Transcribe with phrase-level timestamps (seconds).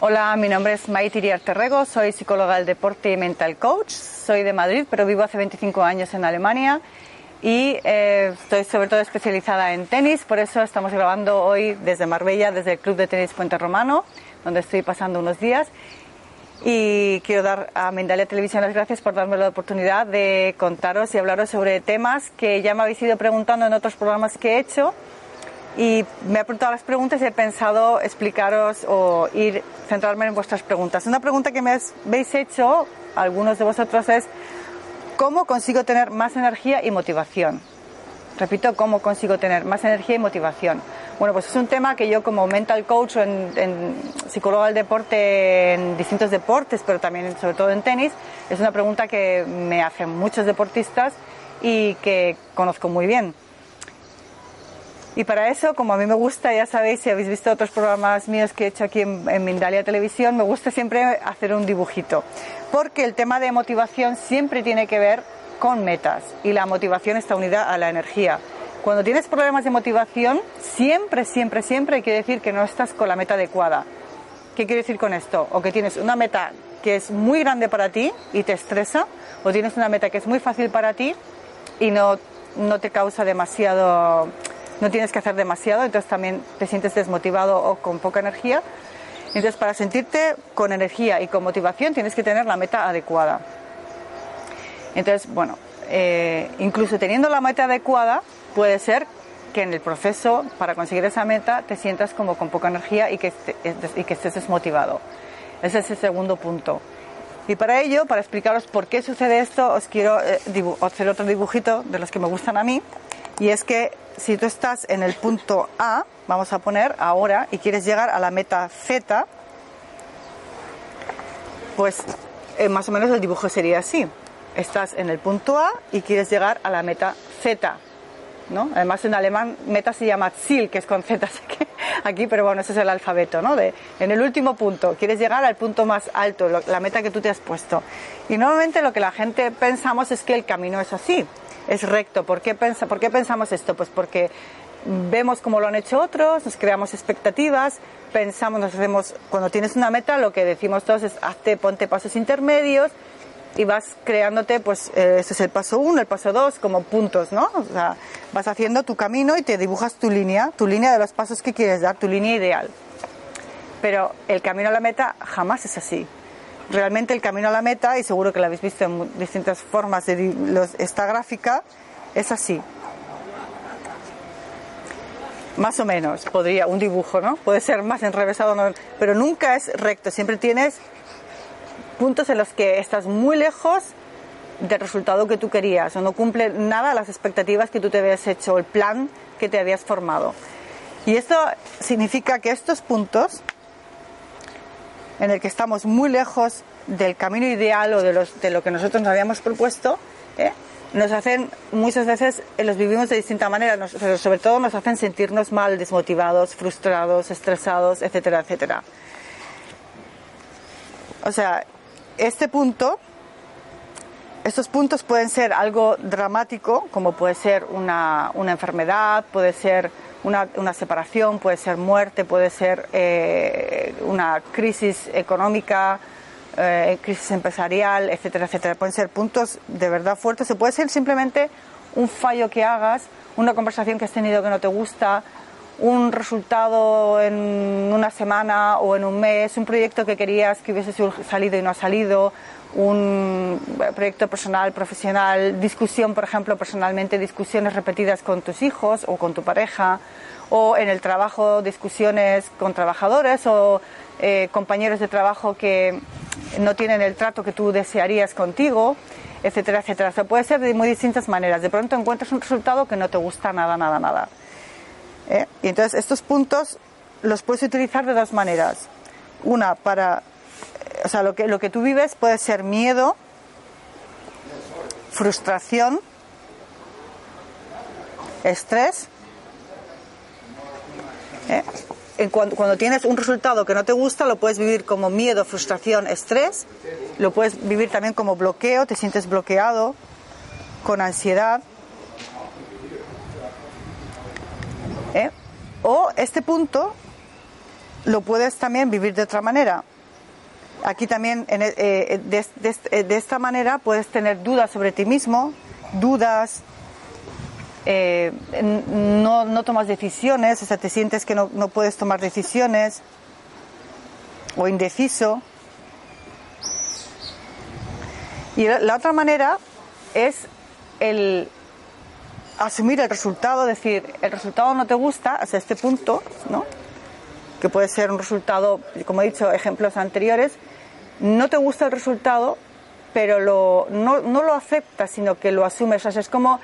[0.00, 3.90] Hola, mi nombre es Maite Iriarte Rego, soy psicóloga del deporte y mental coach.
[3.90, 6.80] Soy de Madrid, pero vivo hace 25 años en Alemania
[7.42, 12.52] y eh, estoy sobre todo especializada en tenis, por eso estamos grabando hoy desde Marbella,
[12.52, 14.04] desde el Club de Tenis Puente Romano,
[14.44, 15.66] donde estoy pasando unos días.
[16.64, 21.18] Y quiero dar a Mendalia Televisión las gracias por darme la oportunidad de contaros y
[21.18, 24.94] hablaros sobre temas que ya me habéis ido preguntando en otros programas que he hecho
[25.78, 30.62] y me he apuntado las preguntas y he pensado explicaros o ir centrarme en vuestras
[30.62, 31.06] preguntas.
[31.06, 34.24] Una pregunta que me habéis hecho, algunos de vosotros, es
[35.16, 37.60] ¿cómo consigo tener más energía y motivación?
[38.40, 40.82] Repito, ¿cómo consigo tener más energía y motivación?
[41.20, 43.94] Bueno, pues es un tema que yo como mental coach o en, en
[44.28, 48.12] psicóloga del deporte en distintos deportes, pero también sobre todo en tenis,
[48.50, 51.12] es una pregunta que me hacen muchos deportistas
[51.62, 53.32] y que conozco muy bien.
[55.18, 58.28] Y para eso, como a mí me gusta, ya sabéis, si habéis visto otros programas
[58.28, 62.22] míos que he hecho aquí en, Mindalia Televisión, me gusta siempre hacer un dibujito.
[62.70, 65.24] Porque el tema de motivación siempre tiene que ver
[65.58, 68.38] con metas y la motivación está unida a la energía.
[68.84, 73.08] Cuando tienes problemas de motivación, siempre, siempre, siempre hay que decir que no estás con
[73.08, 73.86] la meta adecuada.
[74.54, 75.48] ¿Qué quiero decir con esto?
[75.50, 79.08] O que tienes una meta que es muy grande para ti y te estresa,
[79.42, 81.12] o tienes una meta que es muy fácil para ti
[81.80, 82.20] y no,
[82.54, 84.28] no te causa demasiado
[84.80, 88.62] no tienes que hacer demasiado, entonces también te sientes desmotivado o con poca energía.
[89.28, 93.40] Entonces, para sentirte con energía y con motivación, tienes que tener la meta adecuada.
[94.94, 95.58] Entonces, bueno,
[95.88, 98.22] eh, incluso teniendo la meta adecuada,
[98.54, 99.06] puede ser
[99.52, 103.18] que en el proceso para conseguir esa meta te sientas como con poca energía y
[103.18, 103.32] que,
[103.96, 105.00] y que estés desmotivado.
[105.62, 106.80] Ese es el segundo punto.
[107.48, 110.38] Y para ello, para explicaros por qué sucede esto, os quiero eh,
[110.82, 112.82] hacer otro dibujito de los que me gustan a mí.
[113.40, 117.58] Y es que si tú estás en el punto A, vamos a poner ahora, y
[117.58, 119.26] quieres llegar a la meta Z,
[121.76, 122.02] pues
[122.58, 124.06] eh, más o menos el dibujo sería así.
[124.56, 127.76] Estás en el punto A y quieres llegar a la meta Z.
[128.50, 128.70] ¿no?
[128.74, 131.28] Además en alemán meta se llama Ziel, que es con Z
[132.04, 133.40] aquí, pero bueno, ese es el alfabeto.
[133.40, 133.54] ¿no?
[133.54, 137.12] De, en el último punto, quieres llegar al punto más alto, lo, la meta que
[137.12, 137.84] tú te has puesto.
[138.28, 141.24] Y normalmente lo que la gente pensamos es que el camino es así
[141.68, 142.24] es recto.
[142.24, 143.74] ¿Por qué, ¿Por qué pensamos esto?
[143.74, 144.30] Pues porque
[144.84, 147.78] vemos cómo lo han hecho otros, nos creamos expectativas,
[148.12, 152.16] pensamos, nos hacemos, cuando tienes una meta, lo que decimos todos es hazte, ponte pasos
[152.16, 152.90] intermedios
[153.56, 157.50] y vas creándote, pues eh, es el paso uno, el paso dos, como puntos, ¿no?
[157.54, 157.96] O sea,
[158.32, 161.52] vas haciendo tu camino y te dibujas tu línea, tu línea de los pasos que
[161.52, 162.68] quieres dar, tu línea ideal.
[163.82, 166.06] Pero el camino a la meta jamás es así
[166.70, 170.06] realmente el camino a la meta, y seguro que lo habéis visto en distintas formas
[170.06, 171.62] de esta gráfica,
[172.14, 172.60] es así.
[175.56, 177.36] Más o menos, podría, un dibujo, ¿no?
[177.36, 178.54] Puede ser más enrevesado,
[178.98, 180.10] pero nunca es recto.
[180.10, 180.76] Siempre tienes
[181.98, 183.82] puntos en los que estás muy lejos
[184.60, 188.26] del resultado que tú querías, o no cumple nada las expectativas que tú te habías
[188.26, 189.08] hecho, el plan
[189.38, 190.34] que te habías formado.
[191.06, 191.36] Y esto
[191.80, 193.40] significa que estos puntos
[195.20, 198.70] en el que estamos muy lejos del camino ideal o de, los, de lo que
[198.70, 199.98] nosotros nos habíamos propuesto,
[200.38, 200.52] ¿eh?
[200.94, 204.96] nos hacen, muchas veces eh, los vivimos de distinta manera, nos, sobre todo nos hacen
[204.96, 208.82] sentirnos mal, desmotivados, frustrados, estresados, etcétera, etcétera.
[211.24, 211.64] O sea,
[212.16, 212.98] este punto,
[214.44, 219.90] estos puntos pueden ser algo dramático, como puede ser una, una enfermedad, puede ser
[220.24, 226.00] una, una, separación, puede ser muerte, puede ser eh, una crisis económica,
[226.58, 228.74] eh, crisis empresarial, etcétera, etcétera.
[228.74, 231.50] Pueden ser puntos de verdad fuertes, se puede ser simplemente
[231.94, 233.04] un fallo que hagas,
[233.36, 235.22] una conversación que has tenido que no te gusta,
[235.78, 240.92] un resultado en una semana o en un mes, un proyecto que querías que hubiese
[241.28, 242.32] salido y no ha salido,
[242.74, 243.60] un
[243.94, 249.42] proyecto personal, profesional, discusión, por ejemplo, personalmente, discusiones repetidas con tus hijos o con tu
[249.42, 250.00] pareja,
[250.50, 253.80] o en el trabajo, discusiones con trabajadores o
[254.18, 256.00] eh, compañeros de trabajo que
[256.58, 258.96] no tienen el trato que tú desearías contigo,
[259.42, 260.12] etcétera, etcétera.
[260.16, 261.62] O puede ser de muy distintas maneras.
[261.62, 264.28] De pronto encuentras un resultado que no te gusta nada, nada, nada.
[265.28, 265.46] ¿Eh?
[265.62, 266.78] Y entonces estos puntos
[267.22, 268.88] los puedes utilizar de dos maneras.
[269.44, 273.16] Una para, eh, o sea, lo que, lo que tú vives puede ser miedo,
[275.10, 276.00] frustración,
[278.44, 279.08] estrés.
[281.48, 281.62] ¿eh?
[282.30, 286.06] Cuando, cuando, tienes un resultado que no te gusta, lo puedes vivir como miedo, frustración,
[286.06, 286.66] estrés.
[287.18, 289.94] Lo puedes vivir también como bloqueo, te sientes bloqueado,
[290.82, 291.62] con ansiedad.
[295.14, 295.30] ¿eh?
[295.82, 296.94] O este punto
[298.04, 299.84] lo puedes también vivir de otra manera.
[300.84, 305.52] Aquí también, eh, eh, de, esta manera, puedes tener dudas sobre ti mismo,
[305.94, 306.62] dudas,
[307.86, 313.02] no, tomas decisiones, o sea, te sientes que no, no puedes tomar decisiones,
[314.56, 315.40] o indeciso.
[318.56, 319.58] Y la otra manera
[320.14, 320.46] es
[321.00, 321.48] el
[322.58, 326.66] asumir el resultado, decir, el resultado no te gusta hasta este punto, ¿no?
[327.60, 330.52] Que puede ser un resultado, como he dicho, ejemplos anteriores,
[331.20, 332.58] no te gusta el resultado,
[333.18, 336.06] pero lo, no, no lo aceptas, sino que lo asumes.
[336.06, 336.60] O sea, es como,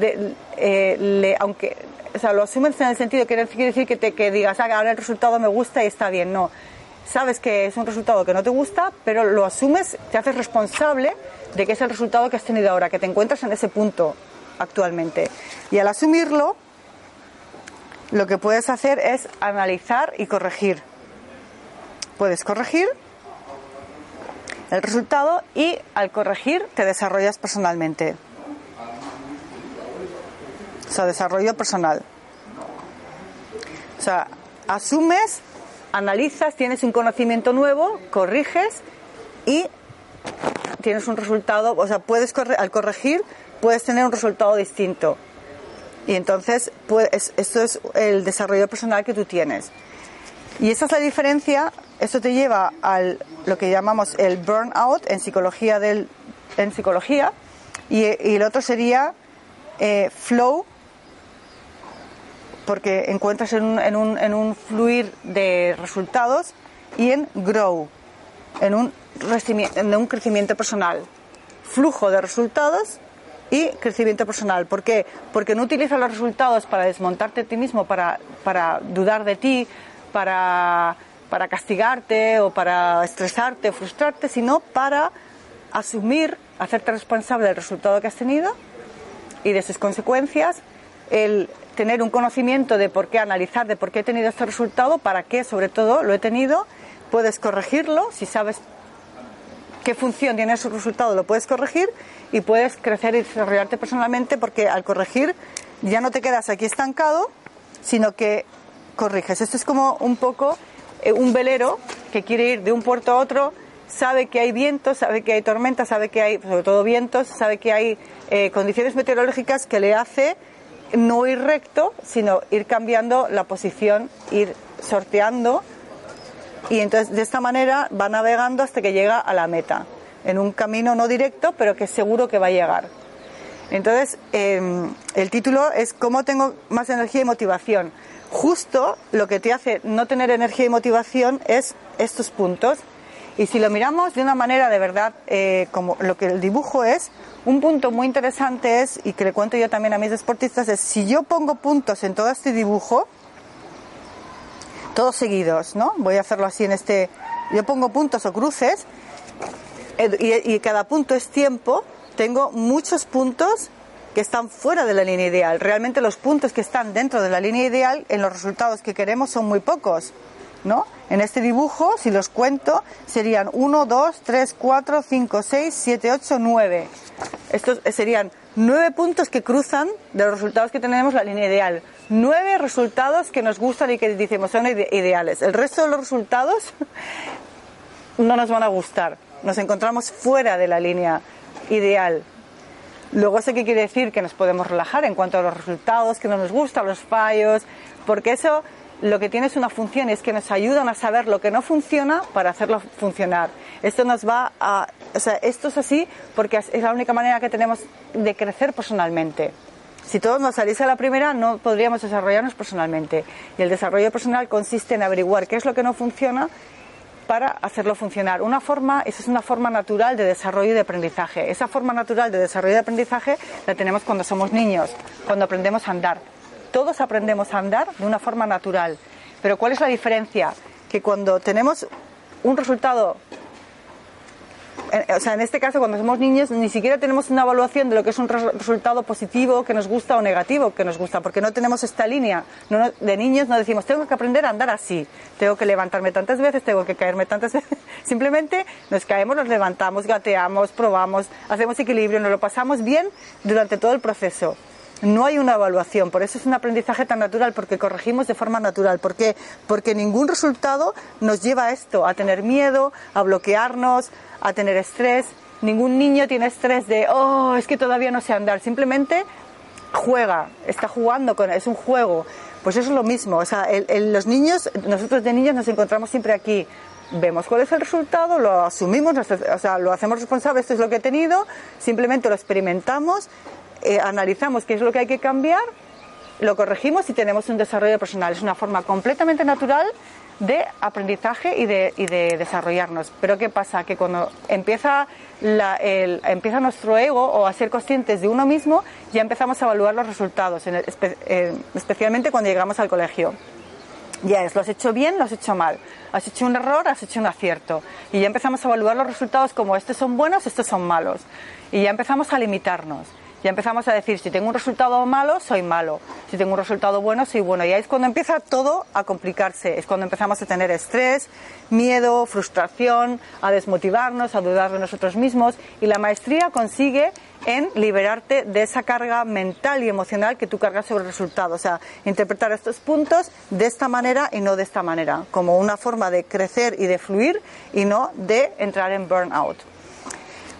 [0.00, 1.76] eh, aunque,
[2.14, 4.92] o sea, lo asumes en el sentido que quiere decir que, te, digas, ah, ahora
[4.92, 6.32] el resultado me gusta y está bien.
[6.32, 6.50] No,
[7.06, 11.14] sabes que es un resultado que no te gusta, pero lo asumes, te haces responsable
[11.54, 14.16] de que es el resultado que has tenido ahora, que te encuentras en ese punto
[14.58, 15.28] actualmente.
[15.70, 16.56] Y al asumirlo,
[18.12, 20.82] lo que puedes hacer es analizar y corregir.
[22.16, 22.88] Puedes corregir
[24.70, 28.16] el resultado y al corregir te desarrollas personalmente.
[30.88, 32.02] O sea, desarrollo personal.
[33.98, 34.28] O sea,
[34.66, 35.40] asumes,
[35.92, 38.82] analizas, tienes un conocimiento nuevo, corriges
[39.44, 39.66] y
[40.82, 43.22] tienes un resultado, o sea, puedes al corregir
[43.60, 45.16] puedes tener un resultado distinto.
[46.06, 49.70] Y entonces, pues, esto es el desarrollo personal que tú tienes.
[50.60, 53.00] Y esa es la diferencia, esto te lleva a
[53.46, 56.08] lo que llamamos el burnout en psicología, del,
[56.56, 57.32] en psicología
[57.90, 59.14] y, el otro sería
[59.78, 60.64] eh, flow,
[62.66, 66.54] porque encuentras en un, en, un, en un fluir de resultados,
[66.96, 67.88] y en grow,
[68.60, 68.92] en un,
[69.74, 71.02] en un crecimiento personal.
[71.62, 72.98] Flujo de resultados
[73.50, 74.66] y crecimiento personal.
[74.66, 75.06] ¿Por qué?
[75.32, 79.66] Porque no utilizas los resultados para desmontarte a ti mismo, para, para dudar de ti,
[80.12, 80.96] para,
[81.30, 85.12] para castigarte o para estresarte frustrarte, sino para
[85.72, 88.54] asumir, hacerte responsable del resultado que has tenido
[89.44, 90.58] y de sus consecuencias,
[91.10, 94.98] el tener un conocimiento de por qué analizar, de por qué he tenido este resultado,
[94.98, 96.66] para qué sobre todo lo he tenido,
[97.10, 98.58] puedes corregirlo, si sabes
[99.84, 101.88] qué función tiene ese resultado, lo puedes corregir
[102.32, 105.34] y puedes crecer y desarrollarte personalmente porque al corregir
[105.82, 107.30] ya no te quedas aquí estancado,
[107.80, 108.44] sino que
[108.96, 109.40] corriges.
[109.40, 110.58] Esto es como un poco
[111.14, 111.78] un velero
[112.12, 113.52] que quiere ir de un puerto a otro,
[113.88, 117.58] sabe que hay vientos, sabe que hay tormentas, sabe que hay, sobre todo vientos, sabe
[117.58, 117.98] que hay
[118.30, 120.36] eh, condiciones meteorológicas que le hace
[120.92, 125.62] no ir recto, sino ir cambiando la posición, ir sorteando
[126.70, 129.86] y entonces de esta manera va navegando hasta que llega a la meta,
[130.24, 132.88] en un camino no directo, pero que seguro que va a llegar.
[133.70, 137.92] Entonces, em, el título es ¿Cómo tengo más energía y motivación?
[138.30, 142.78] Justo lo que te hace no tener energía y motivación es estos puntos.
[143.36, 146.84] Y si lo miramos de una manera de verdad, eh, como lo que el dibujo
[146.84, 147.10] es,
[147.44, 150.80] un punto muy interesante es, y que le cuento yo también a mis deportistas, es
[150.80, 153.06] si yo pongo puntos en todo este dibujo,
[154.98, 155.94] todos seguidos, ¿no?
[155.98, 157.08] Voy a hacerlo así en este.
[157.52, 158.84] Yo pongo puntos o cruces
[160.18, 161.84] y, cada punto es tiempo.
[162.16, 163.70] Tengo muchos puntos
[164.18, 165.60] que están fuera de la línea ideal.
[165.60, 169.30] Realmente los puntos que están dentro de la línea ideal en los resultados que queremos
[169.30, 170.12] son muy pocos.
[170.64, 170.88] ¿no?
[171.08, 176.38] En este dibujo, si los cuento, serían 1, 2, 3, 4, 5, 6, 7, 8,
[176.40, 176.88] 9.
[177.52, 182.58] Estos serían nueve puntos que cruzan de los resultados que tenemos la línea ideal nueve
[182.58, 185.42] resultados que nos gustan y que decimos son ideales.
[185.42, 186.74] El resto de los resultados
[188.18, 189.16] no nos van a gustar.
[189.44, 191.20] nos encontramos fuera de la línea
[191.70, 192.24] ideal.
[193.12, 196.28] Luego sé qué quiere decir que nos podemos relajar en cuanto a los resultados, que
[196.28, 197.62] no nos gustan, los fallos,
[198.06, 198.62] porque eso
[199.00, 201.62] lo que tiene es una función, es que nos ayudan a saber lo que no
[201.62, 203.48] funciona para hacerlo funcionar.
[203.82, 207.48] Esto nos va a, o sea, esto es así porque es la única manera que
[207.48, 207.80] tenemos
[208.12, 209.52] de crecer personalmente.
[210.04, 213.24] Si todos nos saliese a la primera, no podríamos desarrollarnos personalmente.
[213.58, 216.48] Y el desarrollo personal consiste en averiguar qué es lo que no funciona
[217.28, 218.42] para hacerlo funcionar.
[218.42, 221.50] Una forma, esa es una forma natural de desarrollo y de aprendizaje.
[221.50, 224.90] Esa forma natural de desarrollo y de aprendizaje la tenemos cuando somos niños,
[225.26, 226.18] cuando aprendemos a andar.
[226.72, 228.98] Todos aprendemos a andar de una forma natural.
[229.42, 230.54] Pero ¿cuál es la diferencia?
[230.90, 231.86] Que cuando tenemos
[232.42, 233.18] un resultado
[235.16, 238.04] o sea, en este caso, cuando somos niños, ni siquiera tenemos una evaluación de lo
[238.04, 241.52] que es un resultado positivo que nos gusta o negativo que nos gusta, porque no
[241.52, 242.44] tenemos esta línea.
[243.00, 245.06] de niños no decimos, tengo que aprender a andar así,
[245.38, 247.78] tengo que levantarme tantas veces, tengo que caerme tantas veces.
[248.04, 253.08] Simplemente nos caemos, nos levantamos, gateamos, probamos, hacemos equilibrio, nos lo pasamos bien
[253.44, 254.56] durante todo el proceso.
[255.02, 258.58] No hay una evaluación, por eso es un aprendizaje tan natural, porque corregimos de forma
[258.58, 258.98] natural.
[258.98, 259.36] ¿Por qué?
[259.68, 265.26] Porque ningún resultado nos lleva a esto, a tener miedo, a bloquearnos, a tener estrés.
[265.62, 268.60] Ningún niño tiene estrés de, oh, es que todavía no sé andar.
[268.60, 269.24] Simplemente
[269.92, 272.26] juega, está jugando con, es un juego.
[272.64, 273.36] Pues eso es lo mismo.
[273.36, 276.66] O sea, los niños, nosotros de niños nos encontramos siempre aquí.
[277.10, 280.90] Vemos cuál es el resultado, lo asumimos, o sea, lo hacemos responsable, esto es lo
[280.90, 281.46] que he tenido,
[281.78, 283.30] simplemente lo experimentamos,
[283.82, 285.62] eh, analizamos qué es lo que hay que cambiar,
[286.40, 288.32] lo corregimos y tenemos un desarrollo personal.
[288.32, 289.86] Es una forma completamente natural
[290.40, 293.12] de aprendizaje y de, y de desarrollarnos.
[293.20, 293.84] Pero ¿qué pasa?
[293.84, 295.08] Que cuando empieza,
[295.40, 299.64] la, el, empieza nuestro ego o a ser conscientes de uno mismo, ya empezamos a
[299.66, 303.34] evaluar los resultados, eh, especialmente cuando llegamos al colegio.
[304.22, 305.16] Ya es, ¿lo has hecho bien?
[305.16, 305.78] ¿Lo has hecho mal?
[306.12, 306.88] ¿Has hecho un error?
[306.88, 307.82] ¿Has hecho un acierto?
[308.12, 311.20] Y ya empezamos a evaluar los resultados como estos son buenos, estos son malos.
[311.70, 313.06] Y ya empezamos a limitarnos.
[313.44, 316.00] Ya empezamos a decir, si tengo un resultado malo, soy malo.
[316.28, 317.64] Si tengo un resultado bueno, soy bueno.
[317.64, 319.78] Y ahí es cuando empieza todo a complicarse.
[319.78, 321.28] Es cuando empezamos a tener estrés,
[321.70, 325.54] miedo, frustración, a desmotivarnos, a dudar de nosotros mismos.
[325.80, 327.12] Y la maestría consigue
[327.46, 331.54] en liberarte de esa carga mental y emocional que tú cargas sobre el resultado.
[331.54, 335.76] O sea, interpretar estos puntos de esta manera y no de esta manera, como una
[335.76, 337.40] forma de crecer y de fluir
[337.72, 339.58] y no de entrar en burnout.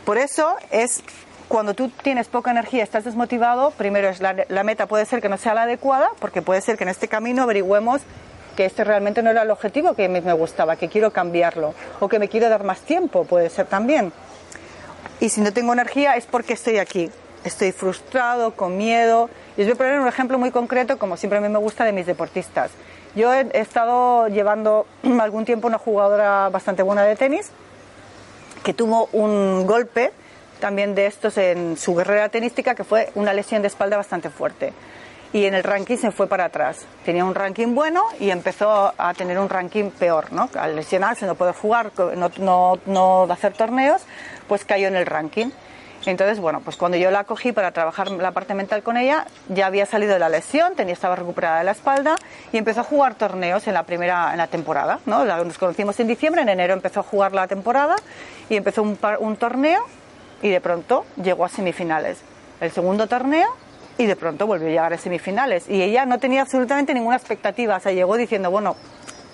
[0.04, 1.02] Por eso es
[1.48, 5.38] cuando tú tienes poca energía, estás desmotivado, primero es la, meta puede ser que no
[5.38, 8.02] sea la adecuada, porque puede ser que en este camino averigüemos
[8.54, 12.18] que este realmente no era el objetivo que me, gustaba, que quiero cambiarlo, o que
[12.18, 14.12] me quiero dar más tiempo, puede ser también.
[15.20, 17.10] Y si no tengo energía es porque estoy aquí,
[17.44, 19.30] estoy frustrado, con miedo.
[19.56, 21.84] Y os voy a poner un ejemplo muy concreto, como siempre a mí me gusta,
[21.84, 22.70] de mis deportistas.
[23.14, 24.86] Yo he, he estado llevando
[25.20, 27.50] algún tiempo una jugadora bastante buena de tenis
[28.62, 30.12] que tuvo un golpe
[30.58, 34.72] también de estos en su carrera tenística, que fue una lesión de espalda bastante fuerte.
[35.32, 36.86] Y en el ranking se fue para atrás.
[37.04, 40.48] Tenía un ranking bueno y empezó a tener un ranking peor, ¿no?
[40.58, 44.02] Al lesionarse, no poder jugar, no, no, no hacer torneos,
[44.46, 45.50] pues cayó en el ranking.
[46.06, 49.66] Entonces, bueno, pues cuando yo la cogí para trabajar la parte mental con ella, ya
[49.66, 52.16] había salido de la lesión, tenía, estaba recuperada de la espalda
[52.52, 55.00] y empezó a jugar torneos en la primera en la temporada.
[55.06, 55.24] ¿no?
[55.24, 57.96] Nos conocimos en diciembre, en enero empezó a jugar la temporada
[58.48, 59.84] y empezó un, un torneo
[60.42, 62.18] y de pronto llegó a semifinales.
[62.60, 63.48] El segundo torneo
[63.98, 65.68] y de pronto volvió a llegar a semifinales.
[65.68, 67.76] Y ella no tenía absolutamente ninguna expectativa.
[67.76, 68.76] O sea, llegó diciendo, bueno,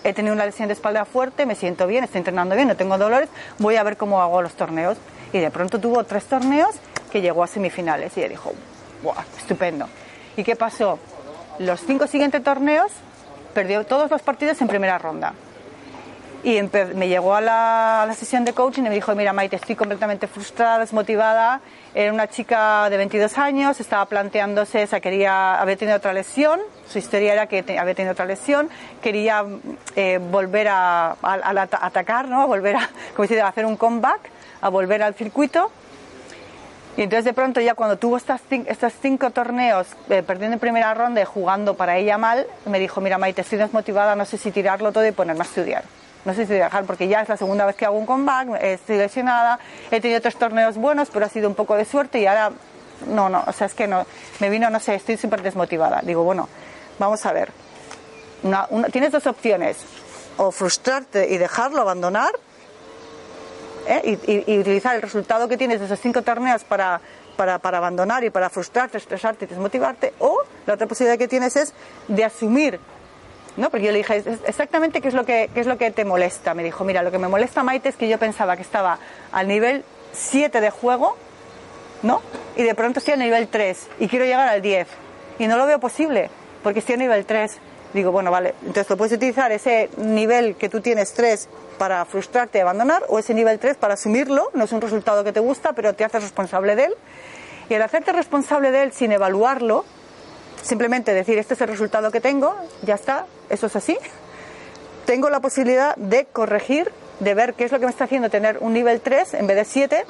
[0.03, 2.99] he tenido una lesión de espalda fuerte, me siento bien, estoy entrenando bien, no tengo
[2.99, 4.99] dolores, voy a ver cómo hago los torneos.
[5.33, 6.77] Y de pronto tuvo tres torneos
[7.11, 8.17] que llegó a semifinales.
[8.17, 8.53] Y ella dijo,
[9.03, 9.89] wow, estupendo.
[10.37, 10.99] ¿Y qué pasó?
[11.59, 12.91] Los cinco siguientes torneos
[13.53, 15.35] perdió todos los partidos en primera ronda.
[16.45, 16.61] Y
[16.95, 20.79] me llegó a la, sesión de coaching y me dijo, mira Maite, estoy completamente frustrada,
[20.79, 21.63] desmotivada.
[21.95, 27.33] Era una chica de 22 años, estaba planteándose, quería, había tenido otra lesión, su historia
[27.33, 28.69] era que había tenido otra lesión,
[29.01, 29.43] quería
[29.97, 32.43] eh, volver a, atacar, ¿no?
[32.43, 34.21] A volver a, como si a hacer un comeback,
[34.61, 35.71] a volver al circuito.
[36.99, 40.93] Y entonces de pronto ya cuando tuvo estas, estos cinco torneos eh, perdiendo en primera
[40.93, 44.51] ronda y jugando para ella mal, me dijo, mira Maite, estoy desmotivada, no sé si
[44.51, 45.85] tirarlo todo y ponerme a estudiar
[46.25, 48.97] no sé si dejar porque ya es la segunda vez que hago un comeback, estoy
[48.97, 49.59] lesionada,
[49.91, 52.53] he tenido tres torneos buenos, pero ha sido un poco de suerte y ahora
[53.07, 54.07] no, no, o sea, es que no,
[54.41, 56.01] me vino, no sé, estoy súper desmotivada.
[56.03, 56.49] Digo, bueno,
[56.99, 57.53] vamos a ver.
[58.93, 59.77] tienes dos opciones,
[60.37, 62.33] o frustrarte y dejarlo, abandonar,
[63.87, 64.19] ¿eh?
[64.27, 67.01] y, utilizar el resultado que tienes de esos cinco torneos para,
[67.37, 71.57] para, para abandonar y para frustrarte, estresarte y desmotivarte, o la otra posibilidad que tienes
[71.57, 71.75] es
[72.09, 72.81] de asumir
[73.57, 73.71] ¿no?
[73.71, 76.55] Porque yo le dije exactamente qué es lo que qué es lo que te molesta.
[76.55, 78.99] Me dijo, mira, lo que me molesta Maite es que yo pensaba que estaba
[79.33, 81.17] al nivel 7 de juego,
[82.03, 82.21] ¿no?
[82.57, 84.89] Y de pronto estoy al nivel 3 y quiero llegar al 10
[85.39, 86.31] y no lo veo posible
[86.63, 87.59] porque estoy a nivel 3.
[87.93, 92.59] Digo, bueno, vale, entonces lo puedes utilizar ese nivel que tú tienes 3 para frustrarte
[92.59, 95.75] y abandonar o ese nivel 3 para asumirlo, no es un resultado que te gusta,
[95.75, 96.95] pero te haces responsable de él.
[97.69, 99.85] Y al hacerte responsable de él sin evaluarlo,
[100.65, 103.99] simplemente decir, este es el resultado que tengo, ya está, eso es así,
[105.05, 106.91] tengo la posibilidad de corregir,
[107.21, 109.57] de ver qué es lo que me está haciendo tener un nivel 3 en vez
[109.57, 110.05] de 7,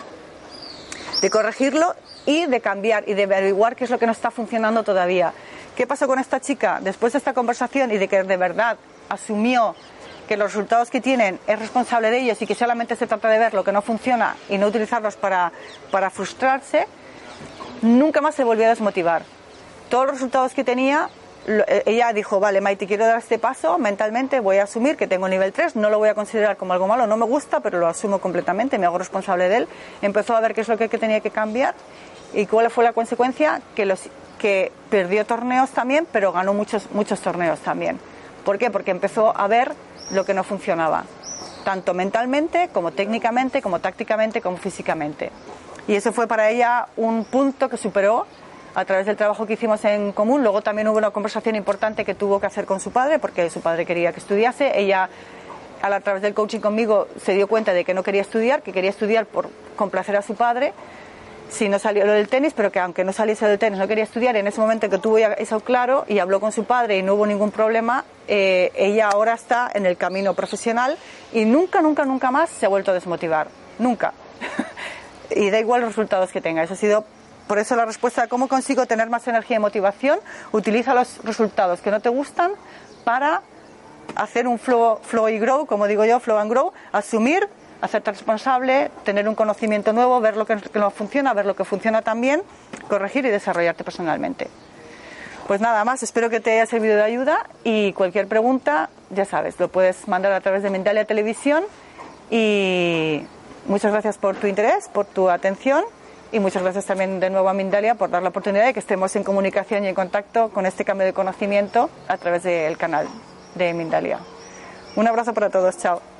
[1.20, 1.94] de corregirlo
[2.26, 5.32] y de cambiar y de averiguar qué es lo que no está funcionando todavía.
[5.76, 9.74] ¿Qué pasó con esta chica después de esta conversación y de que de verdad asumió
[10.28, 13.38] que los resultados que tienen es responsable de ellos y que solamente se trata de
[13.38, 15.52] ver lo que no funciona y no utilizarlos para,
[15.90, 16.86] para frustrarse?
[17.82, 19.33] Nunca más se volvió a desmotivar.
[19.94, 21.08] Todos los resultados que tenía
[21.46, 25.28] eh, ella dijo, vale, Maite, quiero dar este paso mentalmente, voy a asumir que tengo
[25.28, 27.86] nivel 3, no lo voy a considerar como algo malo, no me gusta, pero lo
[27.86, 29.68] asumo completamente, me hago responsable de él.
[30.02, 31.76] Empezó a ver qué es lo que tenía que cambiar
[32.32, 34.08] y cuál fue la consecuencia, que, los,
[34.40, 38.00] que perdió torneos también, pero ganó muchos, muchos torneos también.
[38.44, 38.72] ¿Por qué?
[38.72, 39.74] Porque empezó a ver
[40.10, 41.04] lo que no funcionaba,
[41.62, 45.30] tanto mentalmente como técnicamente, como tácticamente, como físicamente.
[45.86, 48.26] Y eso fue para ella un punto que superó
[48.74, 50.42] a través del trabajo que hicimos en común.
[50.42, 53.60] Luego también hubo una conversación importante que tuvo que hacer con su padre, porque su
[53.60, 54.78] padre quería que estudiase.
[54.78, 55.08] Ella,
[55.80, 58.90] a través del coaching conmigo, se dio cuenta de que no quería estudiar, que quería
[58.90, 60.72] estudiar por complacer a su padre.
[61.50, 64.02] Si no salió lo del tenis, pero que aunque no saliese del tenis, no quería
[64.02, 64.34] estudiar.
[64.34, 67.26] En ese momento que tuvo eso claro y habló con su padre y no hubo
[67.26, 70.96] ningún problema, eh, ella ahora está en el camino profesional
[71.32, 73.48] y nunca, nunca, nunca más se ha vuelto a desmotivar.
[73.78, 74.14] Nunca.
[75.30, 76.62] y da igual los resultados que tenga.
[76.62, 77.04] Eso ha sido
[77.46, 80.18] por eso la respuesta cómo consigo tener más energía y motivación,
[80.52, 82.52] utiliza los resultados que no te gustan
[83.04, 83.42] para
[84.16, 87.48] hacer un flow, flow y grow, como digo yo, flow and grow, asumir,
[87.80, 92.02] hacerte responsable, tener un conocimiento nuevo, ver lo que no funciona, ver lo que funciona
[92.02, 92.42] también,
[92.88, 94.48] corregir y desarrollarte personalmente.
[95.46, 99.60] Pues nada más, espero que te haya servido de ayuda y cualquier pregunta, ya sabes,
[99.60, 101.64] lo puedes mandar a través de Mindalia Televisión
[102.30, 103.22] y
[103.66, 105.84] muchas gracias por tu interés, por tu atención
[106.34, 109.14] y muchas gracias también de nuevo a Mindalia por dar la oportunidad de que estemos
[109.14, 113.06] en comunicación y en contacto con este cambio de conocimiento a través del canal
[113.54, 114.18] de Mindalia.
[114.96, 116.13] Un abrazo para todos, chao.